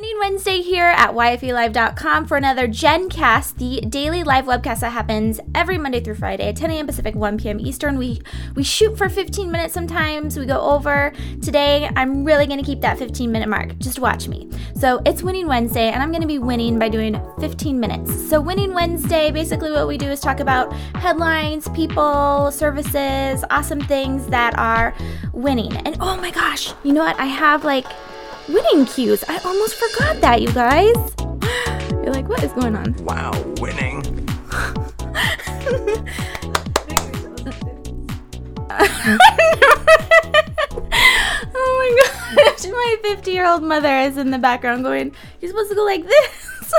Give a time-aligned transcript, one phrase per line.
[0.00, 5.76] Winning Wednesday here at YFELive.com for another GenCast, the daily live webcast that happens every
[5.76, 6.86] Monday through Friday at 10 a.m.
[6.86, 7.60] Pacific, 1 p.m.
[7.60, 7.98] Eastern.
[7.98, 8.22] We
[8.56, 10.38] we shoot for 15 minutes sometimes.
[10.38, 11.12] We go over.
[11.42, 13.76] Today, I'm really going to keep that 15 minute mark.
[13.76, 14.48] Just watch me.
[14.74, 18.30] So it's Winning Wednesday, and I'm going to be winning by doing 15 minutes.
[18.30, 24.26] So Winning Wednesday, basically what we do is talk about headlines, people, services, awesome things
[24.28, 24.94] that are
[25.34, 25.76] winning.
[25.76, 27.20] And oh my gosh, you know what?
[27.20, 27.84] I have like
[28.52, 29.24] winning cues.
[29.28, 30.94] I almost forgot that, you guys.
[31.90, 32.94] You're like, what is going on?
[33.04, 34.02] Wow, winning.
[41.54, 45.70] oh my gosh, my 50 year old mother is in the background going, You're supposed
[45.70, 46.74] to go like this.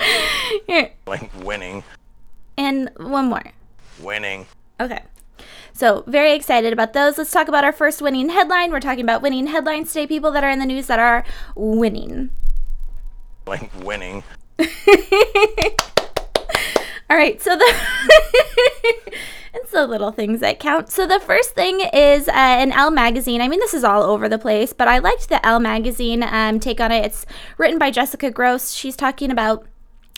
[0.66, 0.92] Here.
[1.06, 1.84] Like winning.
[2.56, 3.44] And one more.
[4.00, 4.46] Winning.
[4.80, 5.02] Okay.
[5.82, 7.18] So, very excited about those.
[7.18, 8.70] Let's talk about our first winning headline.
[8.70, 11.24] We're talking about winning headlines today, people that are in the news that are
[11.56, 12.30] winning.
[13.48, 14.22] Like winning.
[17.10, 17.64] All right, so the
[19.54, 20.88] it's the little things that count.
[20.88, 23.40] So the first thing is uh, an Elle magazine.
[23.40, 26.60] I mean, this is all over the place, but I liked the Elle magazine um,
[26.60, 27.04] take on it.
[27.04, 27.26] It's
[27.58, 28.72] written by Jessica Gross.
[28.72, 29.66] She's talking about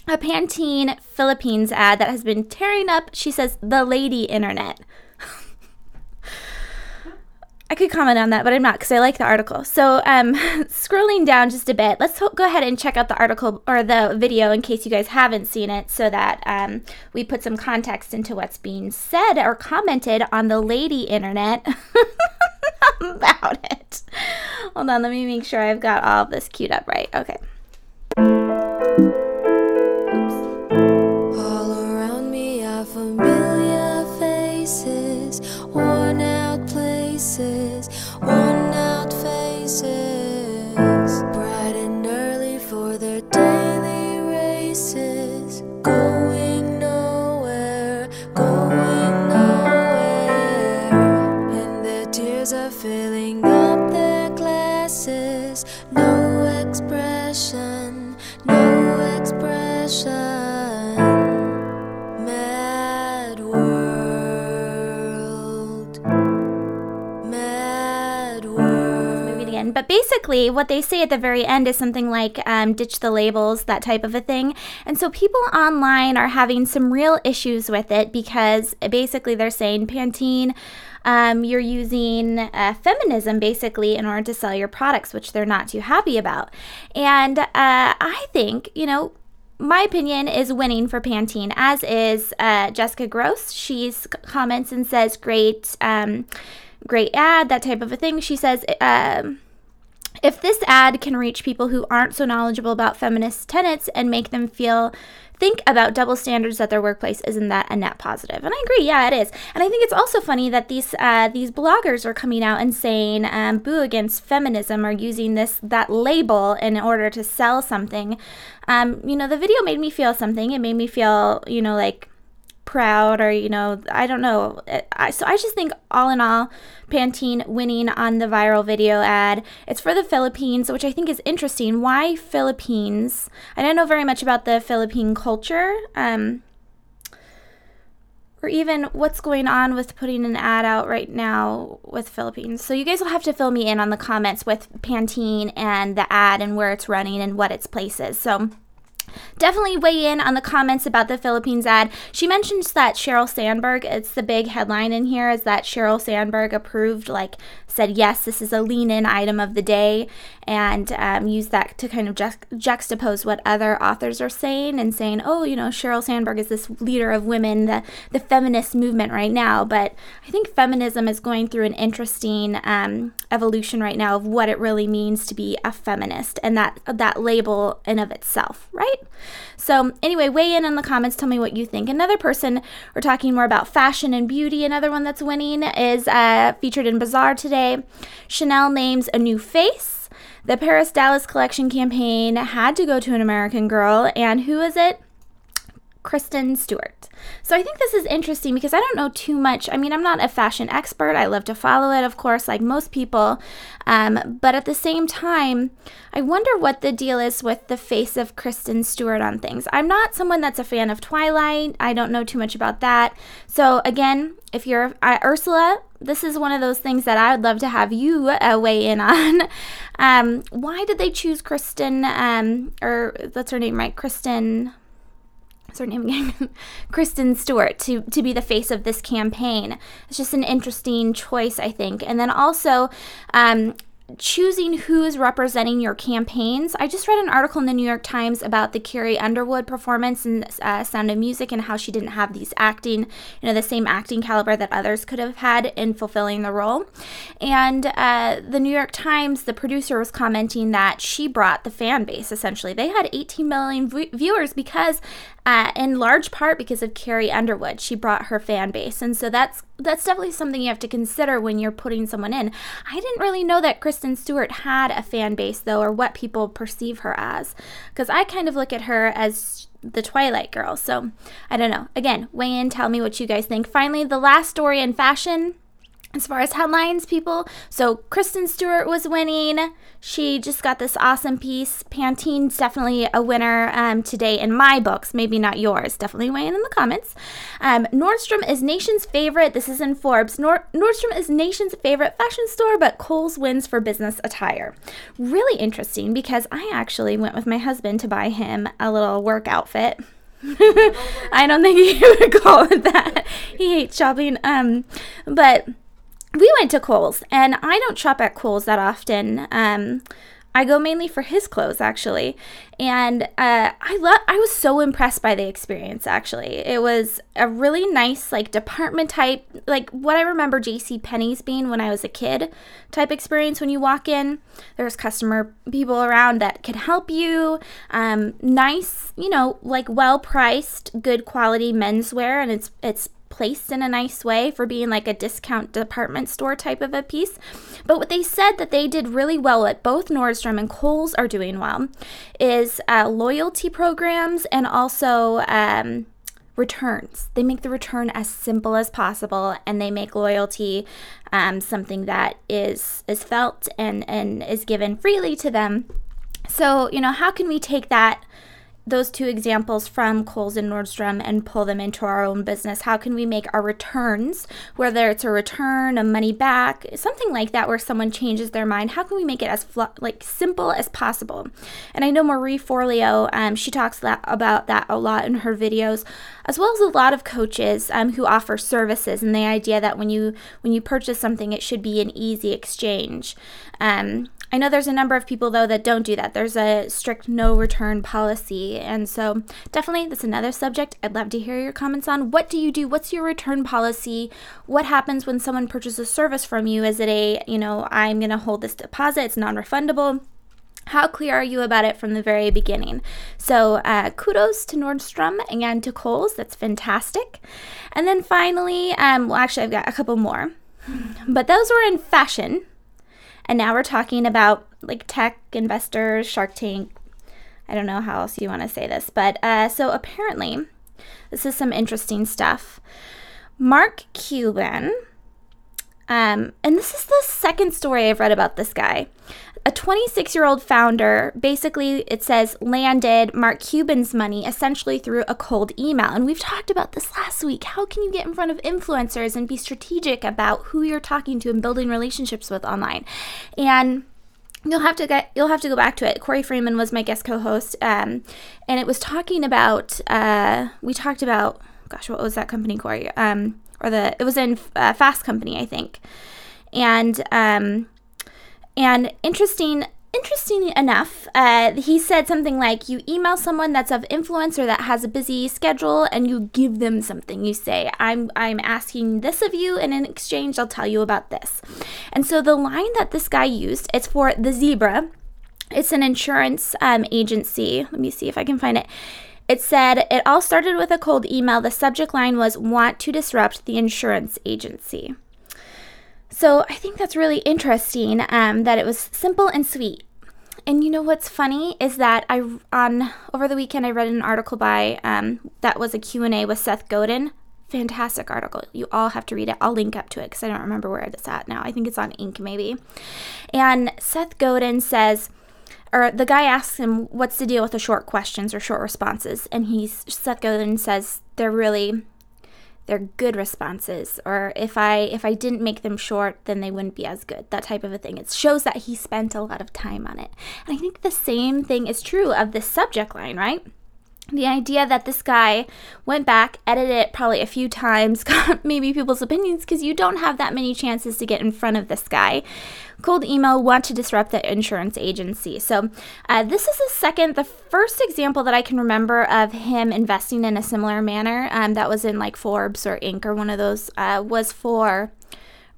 [0.06, 3.14] a Pantene Philippines ad that has been tearing up.
[3.14, 4.80] She says the lady internet.
[7.74, 9.64] I could comment on that, but I'm not because I like the article.
[9.64, 10.34] So, um,
[10.68, 13.82] scrolling down just a bit, let's ho- go ahead and check out the article or
[13.82, 17.56] the video in case you guys haven't seen it, so that um, we put some
[17.56, 21.66] context into what's being said or commented on the lady internet
[23.00, 24.02] about it.
[24.76, 27.12] Hold on, let me make sure I've got all of this queued up right.
[27.12, 27.38] Okay.
[70.34, 73.64] Basically, what they say at the very end is something like um, ditch the labels,
[73.64, 74.54] that type of a thing.
[74.84, 79.86] And so people online are having some real issues with it because basically they're saying
[79.86, 80.54] Pantene.
[81.04, 85.68] Um, you're using uh, feminism basically in order to sell your products, which they're not
[85.68, 86.52] too happy about.
[86.96, 89.12] And uh, I think, you know,
[89.58, 93.52] my opinion is winning for Pantene, as is uh, Jessica Gross.
[93.52, 96.26] She's comments and says, "Great, um,
[96.88, 98.18] great ad," that type of a thing.
[98.18, 99.38] She says, um,
[100.22, 104.30] "If this ad can reach people who aren't so knowledgeable about feminist tenets and make
[104.30, 104.92] them feel."
[105.36, 107.20] Think about double standards at their workplace.
[107.22, 108.44] Isn't that a net positive?
[108.44, 108.86] And I agree.
[108.86, 109.32] Yeah, it is.
[109.52, 112.72] And I think it's also funny that these uh, these bloggers are coming out and
[112.72, 118.16] saying um, "boo" against feminism or using this that label in order to sell something.
[118.68, 120.52] Um, you know, the video made me feel something.
[120.52, 122.08] It made me feel, you know, like
[122.64, 124.60] proud or you know i don't know
[124.92, 126.50] I, so i just think all in all
[126.90, 131.20] pantene winning on the viral video ad it's for the philippines which i think is
[131.24, 136.42] interesting why philippines i don't know very much about the philippine culture um,
[138.44, 142.62] or even what's going on with putting an ad out right now with Philippines.
[142.62, 145.96] So you guys will have to fill me in on the comments with Pantene and
[145.96, 148.18] the ad and where it's running and what its place is.
[148.18, 148.50] So
[149.38, 151.90] definitely weigh in on the comments about the Philippines ad.
[152.12, 156.52] She mentions that Sheryl Sandberg, it's the big headline in here, is that Sheryl Sandberg
[156.52, 157.36] approved, like,
[157.66, 160.08] said, yes, this is a lean in item of the day,
[160.46, 164.94] and um, used that to kind of ju- juxtapose what other authors are saying and
[164.94, 169.12] saying, oh, you know, Sheryl Sandberg is this leader of women, the, the feminist movement
[169.12, 169.64] right now.
[169.64, 169.94] But
[170.26, 174.58] I think feminism is going through an interesting um, evolution right now of what it
[174.58, 178.96] really means to be a feminist and that, that label in of itself, right?
[179.56, 181.16] So, anyway, weigh in in the comments.
[181.16, 181.88] Tell me what you think.
[181.88, 182.60] Another person,
[182.94, 184.64] we're talking more about fashion and beauty.
[184.64, 187.82] Another one that's winning is uh, featured in Bazaar today.
[188.28, 190.03] Chanel names a new face.
[190.46, 194.12] The Paris Dallas collection campaign had to go to an American girl.
[194.14, 195.00] And who is it?
[196.02, 197.08] Kristen Stewart.
[197.42, 199.70] So I think this is interesting because I don't know too much.
[199.72, 201.16] I mean, I'm not a fashion expert.
[201.16, 203.40] I love to follow it, of course, like most people.
[203.86, 205.70] Um, but at the same time,
[206.12, 209.66] I wonder what the deal is with the face of Kristen Stewart on things.
[209.72, 211.74] I'm not someone that's a fan of Twilight.
[211.80, 213.16] I don't know too much about that.
[213.46, 217.42] So again, if you're uh, Ursula, this is one of those things that I would
[217.42, 219.48] love to have you uh, weigh in on.
[219.98, 223.94] Um, why did they choose Kristen, um, or that's her name, right?
[223.94, 224.72] Kristen
[225.74, 226.50] what's her name again?
[226.92, 229.76] Kristen Stewart to to be the face of this campaign.
[230.08, 232.02] It's just an interesting choice, I think.
[232.08, 232.90] And then also,
[233.32, 233.74] um,
[234.18, 236.74] choosing who's representing your campaigns.
[236.78, 240.24] I just read an article in the New York Times about the Carrie Underwood performance
[240.26, 243.00] in uh, Sound of Music and how she didn't have these acting,
[243.40, 246.84] you know, the same acting caliber that others could have had in fulfilling the role.
[247.40, 252.04] And uh, the New York Times, the producer was commenting that she brought the fan
[252.04, 252.72] base essentially.
[252.72, 255.00] They had 18 million v- viewers because
[255.46, 257.80] uh, in large part because of Carrie Underwood.
[257.80, 261.40] She brought her fan base, and so that's that's definitely something you have to consider
[261.40, 262.50] when you're putting someone in.
[262.90, 266.48] I didn't really know that Kristen Stewart had a fan base though, or what people
[266.48, 267.54] perceive her as,
[267.90, 270.76] because I kind of look at her as the Twilight girl.
[270.76, 271.10] So
[271.50, 271.88] I don't know.
[271.94, 273.68] Again, weigh in, tell me what you guys think.
[273.68, 275.54] Finally, the last story in fashion
[276.14, 279.72] as far as headlines, people, so Kristen Stewart was winning.
[280.00, 281.82] She just got this awesome piece.
[281.84, 285.96] Pantene's definitely a winner um, today in my books, maybe not yours.
[285.96, 287.14] Definitely weigh in in the comments.
[287.60, 289.54] Um, Nordstrom is nation's favorite.
[289.54, 290.38] This is in Forbes.
[290.38, 294.74] Nord- Nordstrom is nation's favorite fashion store, but Kohl's wins for business attire.
[295.18, 299.48] Really interesting because I actually went with my husband to buy him a little work
[299.48, 299.98] outfit.
[301.32, 303.26] I don't think he would call it that.
[303.56, 304.36] He hates shopping.
[304.44, 304.84] Um,
[305.24, 305.66] but
[306.34, 309.46] we went to Kohl's, and I don't shop at Kohl's that often.
[309.50, 310.02] Um,
[310.56, 312.36] I go mainly for his clothes actually,
[312.78, 314.20] and uh, I love.
[314.28, 316.06] I was so impressed by the experience.
[316.06, 321.00] Actually, it was a really nice like department type, like what I remember J.C.
[321.00, 322.52] Penney's being when I was a kid
[322.92, 323.60] type experience.
[323.60, 324.38] When you walk in,
[324.76, 327.58] there's customer people around that can help you.
[327.90, 333.82] Um, nice, you know, like well priced, good quality menswear, and it's it's placed in
[333.82, 337.36] a nice way for being like a discount department store type of a piece.
[337.84, 341.26] But what they said that they did really well at both Nordstrom and Kohl's are
[341.26, 341.88] doing well
[342.38, 346.06] is uh, loyalty programs and also um,
[346.54, 347.28] returns.
[347.34, 350.86] They make the return as simple as possible and they make loyalty
[351.32, 355.86] um, something that is is felt and, and is given freely to them.
[356.48, 358.22] So, you know, how can we take that?
[358.86, 362.82] Those two examples from Kohl's and Nordstrom and pull them into our own business?
[362.82, 364.46] How can we make our returns,
[364.76, 368.92] whether it's a return, a money back, something like that, where someone changes their mind?
[368.92, 371.46] How can we make it as fl- like simple as possible?
[371.94, 375.56] And I know Marie Forleo, um, she talks that, about that a lot in her
[375.56, 376.04] videos,
[376.44, 379.96] as well as a lot of coaches um, who offer services and the idea that
[379.96, 383.36] when you when you purchase something, it should be an easy exchange.
[383.80, 386.32] Um, I know there's a number of people though that don't do that.
[386.32, 388.78] There's a strict no return policy.
[388.78, 389.42] And so
[389.72, 392.30] definitely that's another subject I'd love to hear your comments on.
[392.30, 392.86] What do you do?
[392.86, 394.30] What's your return policy?
[394.66, 396.84] What happens when someone purchases a service from you?
[396.84, 400.20] Is it a, you know, I'm going to hold this deposit, it's non-refundable?
[400.86, 403.02] How clear are you about it from the very beginning?
[403.36, 406.36] So, uh, kudos to Nordstrom and to Kohl's.
[406.36, 407.40] That's fantastic.
[407.90, 410.52] And then finally, um, well, actually, I've got a couple more,
[411.26, 412.66] but those were in fashion.
[413.46, 416.94] And now we're talking about like tech investors, Shark Tank.
[417.68, 420.66] I don't know how else you want to say this, but uh, so apparently,
[421.30, 422.80] this is some interesting stuff.
[423.58, 424.94] Mark Cuban,
[426.08, 429.08] um, and this is the second story I've read about this guy
[429.66, 435.34] a 26 year old founder basically, it says, landed Mark Cuban's money essentially through a
[435.34, 436.10] cold email.
[436.10, 437.64] And we've talked about this last week.
[437.64, 441.40] How can you get in front of influencers and be strategic about who you're talking
[441.40, 443.06] to and building relationships with online?
[443.56, 444.04] And
[444.64, 446.20] you'll have to get you'll have to go back to it.
[446.20, 448.22] Corey Freeman was my guest co-host, um,
[448.68, 453.10] and it was talking about uh, we talked about gosh, what was that company, Corey?
[453.16, 456.00] Um, or the it was in uh, Fast Company, I think,
[456.72, 457.88] and um,
[458.76, 464.58] and interesting interesting enough, uh, he said something like you email someone that's of influence
[464.58, 467.44] or that has a busy schedule and you give them something.
[467.44, 471.30] You say, I'm, I'm asking this of you, and in exchange, I'll tell you about
[471.30, 471.60] this.
[472.12, 475.10] And so the line that this guy used, it's for the zebra.
[475.70, 477.86] It's an insurance um, agency.
[477.90, 478.86] Let me see if I can find it.
[479.48, 481.60] It said, It all started with a cold email.
[481.60, 485.14] The subject line was, Want to disrupt the insurance agency.
[486.30, 490.02] So I think that's really interesting um, that it was simple and sweet.
[490.66, 494.22] and you know what's funny is that I on over the weekend I read an
[494.22, 497.32] article by um, that was a Q&A with Seth Godin.
[497.68, 498.62] Fantastic article.
[498.72, 499.56] You all have to read it.
[499.60, 501.60] I'll link up to it because I don't remember where it's at now.
[501.64, 502.40] I think it's on Inc.
[502.40, 502.76] maybe.
[503.52, 505.28] And Seth Godin says,
[505.94, 509.48] or the guy asks him, "What's the deal with the short questions or short responses?"
[509.52, 512.02] And he's Seth Godin says they're really
[512.86, 516.94] they're good responses or if i if i didn't make them short then they wouldn't
[516.94, 518.18] be as good that type of a thing.
[518.18, 520.30] It shows that he spent a lot of time on it.
[520.66, 523.64] And i think the same thing is true of this subject line right
[524.32, 525.66] the idea that this guy
[526.06, 530.16] went back, edited it probably a few times, got maybe people's opinions because you don't
[530.16, 532.42] have that many chances to get in front of this guy.
[533.02, 535.58] Cold email, want to disrupt the insurance agency.
[535.58, 535.90] So,
[536.28, 540.44] uh, this is the second, the first example that I can remember of him investing
[540.44, 541.48] in a similar manner.
[541.50, 543.26] Um, that was in like Forbes or Inc.
[543.26, 545.12] or one of those, uh, was for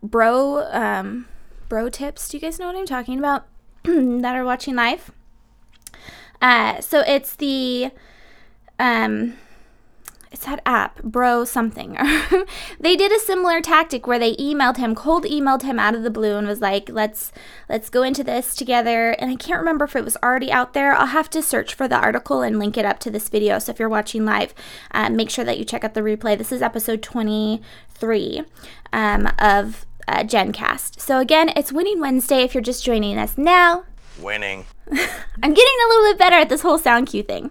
[0.02, 1.26] bro, um,
[1.68, 2.28] bro tips.
[2.28, 3.46] Do you guys know what I'm talking about
[3.82, 5.10] that are watching live?
[6.40, 7.90] Uh, so, it's the
[8.78, 9.34] um
[10.36, 11.96] it's that app, bro something.
[12.80, 16.10] they did a similar tactic where they emailed him, cold emailed him out of the
[16.10, 17.32] blue and was like, "Let's
[17.70, 20.92] let's go into this together." And I can't remember if it was already out there.
[20.92, 23.58] I'll have to search for the article and link it up to this video.
[23.58, 24.52] So if you're watching live,
[24.90, 26.36] um, make sure that you check out the replay.
[26.36, 28.42] This is episode 23
[28.92, 31.00] um, of uh, GenCast.
[31.00, 32.42] So again, it's Winning Wednesday.
[32.42, 33.84] If you're just joining us now,
[34.20, 34.64] Winning.
[34.90, 37.50] I'm getting a little bit better at this whole sound cue thing.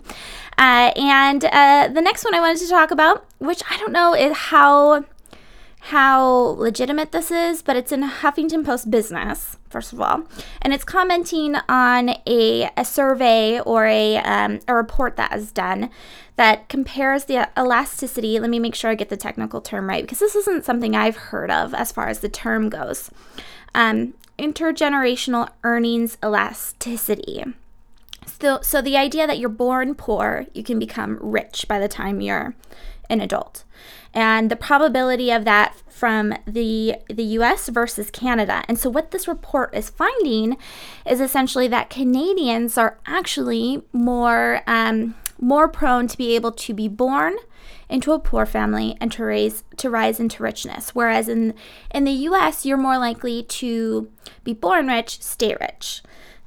[0.57, 4.13] Uh, and uh, the next one I wanted to talk about, which I don't know
[4.13, 5.05] is how
[5.85, 6.25] how
[6.57, 10.23] legitimate this is, but it's in Huffington Post Business, first of all,
[10.59, 15.91] and it's commenting on a, a survey or a, um, a report that is done
[16.37, 18.39] that compares the elasticity.
[18.39, 21.17] Let me make sure I get the technical term right because this isn't something I've
[21.17, 23.11] heard of as far as the term goes.
[23.75, 27.43] Um, intergenerational earnings elasticity.
[28.25, 32.21] So, so the idea that you're born poor, you can become rich by the time
[32.21, 32.55] you're
[33.09, 33.63] an adult.
[34.13, 38.63] And the probability of that from the the US versus Canada.
[38.67, 40.57] And so what this report is finding
[41.05, 46.87] is essentially that Canadians are actually more um, more prone to be able to be
[46.87, 47.35] born
[47.89, 51.53] into a poor family and to raise to rise into richness whereas in
[51.93, 54.09] in the US you're more likely to
[54.43, 56.01] be born rich stay rich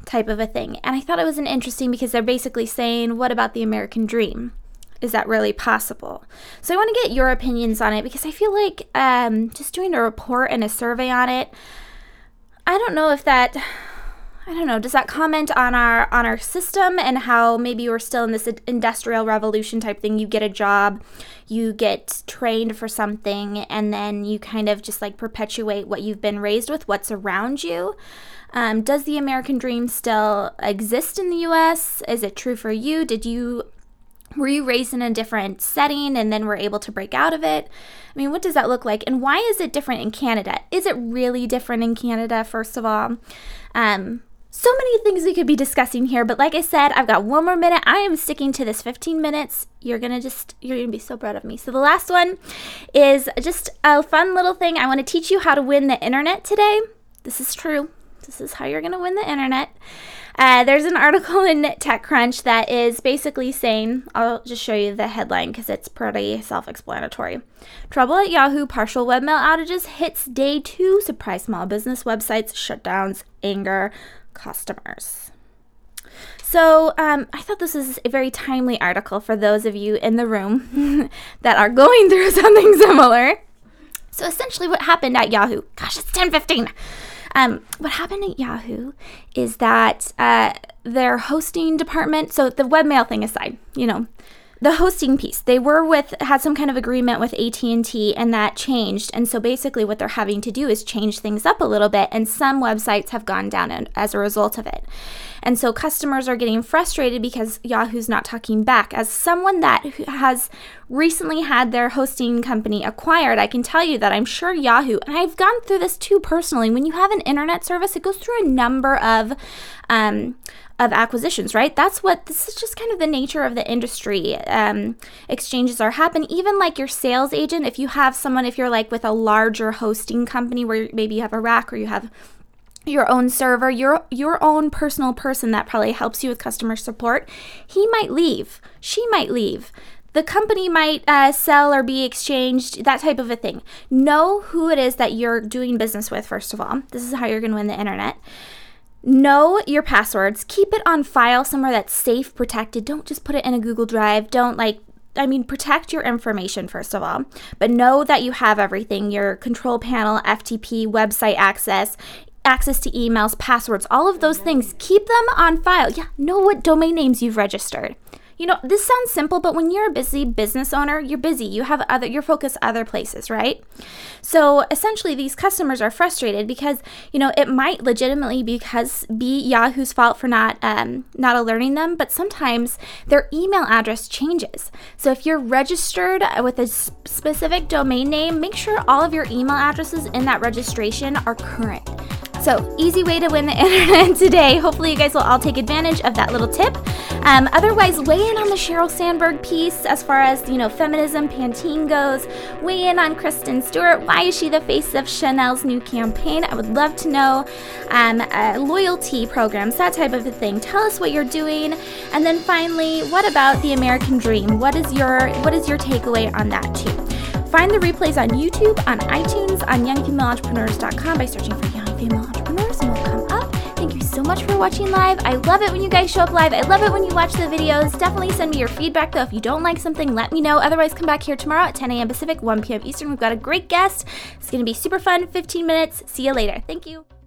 [0.04, 0.78] type of a thing.
[0.78, 4.06] And I thought it was an interesting because they're basically saying, what about the American
[4.06, 4.52] dream?
[5.00, 6.24] Is that really possible?
[6.60, 9.74] So I want to get your opinions on it because I feel like um, just
[9.74, 11.52] doing a report and a survey on it,
[12.66, 13.56] I don't know if that.
[14.48, 14.78] I don't know.
[14.78, 18.48] Does that comment on our on our system and how maybe we're still in this
[18.66, 20.18] industrial revolution type thing?
[20.18, 21.02] You get a job,
[21.46, 26.22] you get trained for something, and then you kind of just like perpetuate what you've
[26.22, 27.94] been raised with, what's around you.
[28.54, 32.02] Um, does the American dream still exist in the US?
[32.08, 33.04] Is it true for you?
[33.04, 33.64] Did you
[34.34, 37.44] were you raised in a different setting and then were able to break out of
[37.44, 37.68] it?
[37.68, 39.04] I mean, what does that look like?
[39.06, 40.60] And why is it different in Canada?
[40.70, 43.18] Is it really different in Canada, first of all?
[43.74, 47.24] Um, so many things we could be discussing here, but like I said, I've got
[47.24, 47.82] one more minute.
[47.86, 49.66] I am sticking to this 15 minutes.
[49.80, 51.56] You're gonna just, you're gonna be so proud of me.
[51.56, 52.38] So, the last one
[52.94, 54.78] is just a fun little thing.
[54.78, 56.80] I wanna teach you how to win the internet today.
[57.24, 57.90] This is true.
[58.28, 59.74] This is how you're going to win the internet.
[60.38, 65.08] Uh, there's an article in TechCrunch that is basically saying, I'll just show you the
[65.08, 67.40] headline because it's pretty self explanatory.
[67.90, 73.92] Trouble at Yahoo, partial webmail outages hits day two, surprise small business websites, shutdowns, anger
[74.38, 75.30] customers.
[76.42, 80.16] So, um, I thought this was a very timely article for those of you in
[80.16, 81.10] the room
[81.42, 83.42] that are going through something similar.
[84.10, 85.62] So, essentially, what happened at Yahoo?
[85.76, 86.70] Gosh, it's 10:15.
[87.34, 88.92] Um, what happened at Yahoo
[89.34, 94.06] is that uh, their hosting department, so the webmail thing aside, you know,
[94.60, 95.40] the hosting piece.
[95.40, 99.10] They were with had some kind of agreement with AT&T and that changed.
[99.14, 102.08] And so basically what they're having to do is change things up a little bit
[102.10, 104.84] and some websites have gone down as a result of it
[105.48, 108.92] and so customers are getting frustrated because Yahoo's not talking back.
[108.92, 110.50] As someone that has
[110.90, 115.16] recently had their hosting company acquired, I can tell you that I'm sure Yahoo, and
[115.16, 118.42] I've gone through this too personally, when you have an internet service, it goes through
[118.42, 119.32] a number of
[119.88, 120.36] um,
[120.78, 121.74] of acquisitions, right?
[121.74, 124.36] That's what this is just kind of the nature of the industry.
[124.36, 124.96] Um,
[125.30, 126.28] exchanges are happening.
[126.30, 129.72] Even like your sales agent, if you have someone, if you're like with a larger
[129.72, 132.10] hosting company where maybe you have a rack or you have
[132.86, 137.28] your own server, your your own personal person that probably helps you with customer support,
[137.66, 138.60] he might leave.
[138.80, 139.72] She might leave.
[140.14, 143.62] The company might uh, sell or be exchanged, that type of a thing.
[143.90, 146.82] Know who it is that you're doing business with, first of all.
[146.90, 148.16] This is how you're going to win the internet.
[149.02, 153.44] know your passwords keep it on file somewhere that's safe protected don't just put it
[153.44, 154.80] in a google drive don't like
[155.18, 157.24] I mean, protect your information first of all,
[157.58, 161.96] but know that you have everything your control panel, FTP, website access,
[162.44, 164.74] access to emails, passwords, all of those things.
[164.78, 165.90] Keep them on file.
[165.90, 167.96] Yeah, know what domain names you've registered.
[168.38, 171.44] You know, this sounds simple, but when you're a busy business owner, you're busy.
[171.44, 173.60] You have other you're focused other places, right?
[174.22, 176.80] So essentially these customers are frustrated because,
[177.12, 181.96] you know, it might legitimately because be Yahoo's fault for not um, not alerting them,
[181.96, 182.78] but sometimes
[183.08, 184.70] their email address changes.
[184.96, 189.56] So if you're registered with a specific domain name, make sure all of your email
[189.56, 191.90] addresses in that registration are current.
[192.48, 194.56] So, easy way to win the internet today.
[194.56, 196.74] Hopefully, you guys will all take advantage of that little tip.
[197.26, 201.28] Um, otherwise, weigh in on the Sheryl Sandberg piece as far as, you know, feminism,
[201.28, 202.26] Pantene goes.
[202.62, 204.00] Weigh in on Kristen Stewart.
[204.00, 206.42] Why is she the face of Chanel's new campaign?
[206.44, 207.44] I would love to know.
[207.90, 210.58] Um, uh, loyalty programs, that type of a thing.
[210.58, 211.74] Tell us what you're doing.
[212.14, 214.58] And then finally, what about the American dream?
[214.58, 216.96] What is your what is your takeaway on that too?
[217.50, 222.96] Find the replays on YouTube, on iTunes, on youngfemaleentrepreneurs.com by searching for Young Female And
[222.96, 223.54] will come up.
[223.76, 225.20] Thank you so much for watching live.
[225.24, 226.52] I love it when you guys show up live.
[226.52, 227.96] I love it when you watch the videos.
[227.98, 229.22] Definitely send me your feedback, though.
[229.22, 230.58] If you don't like something, let me know.
[230.58, 232.08] Otherwise, come back here tomorrow at 10 a.m.
[232.08, 232.80] Pacific, 1 p.m.
[232.84, 233.10] Eastern.
[233.10, 234.04] We've got a great guest.
[234.36, 235.26] It's going to be super fun.
[235.28, 236.02] 15 minutes.
[236.06, 236.62] See you later.
[236.66, 237.17] Thank you.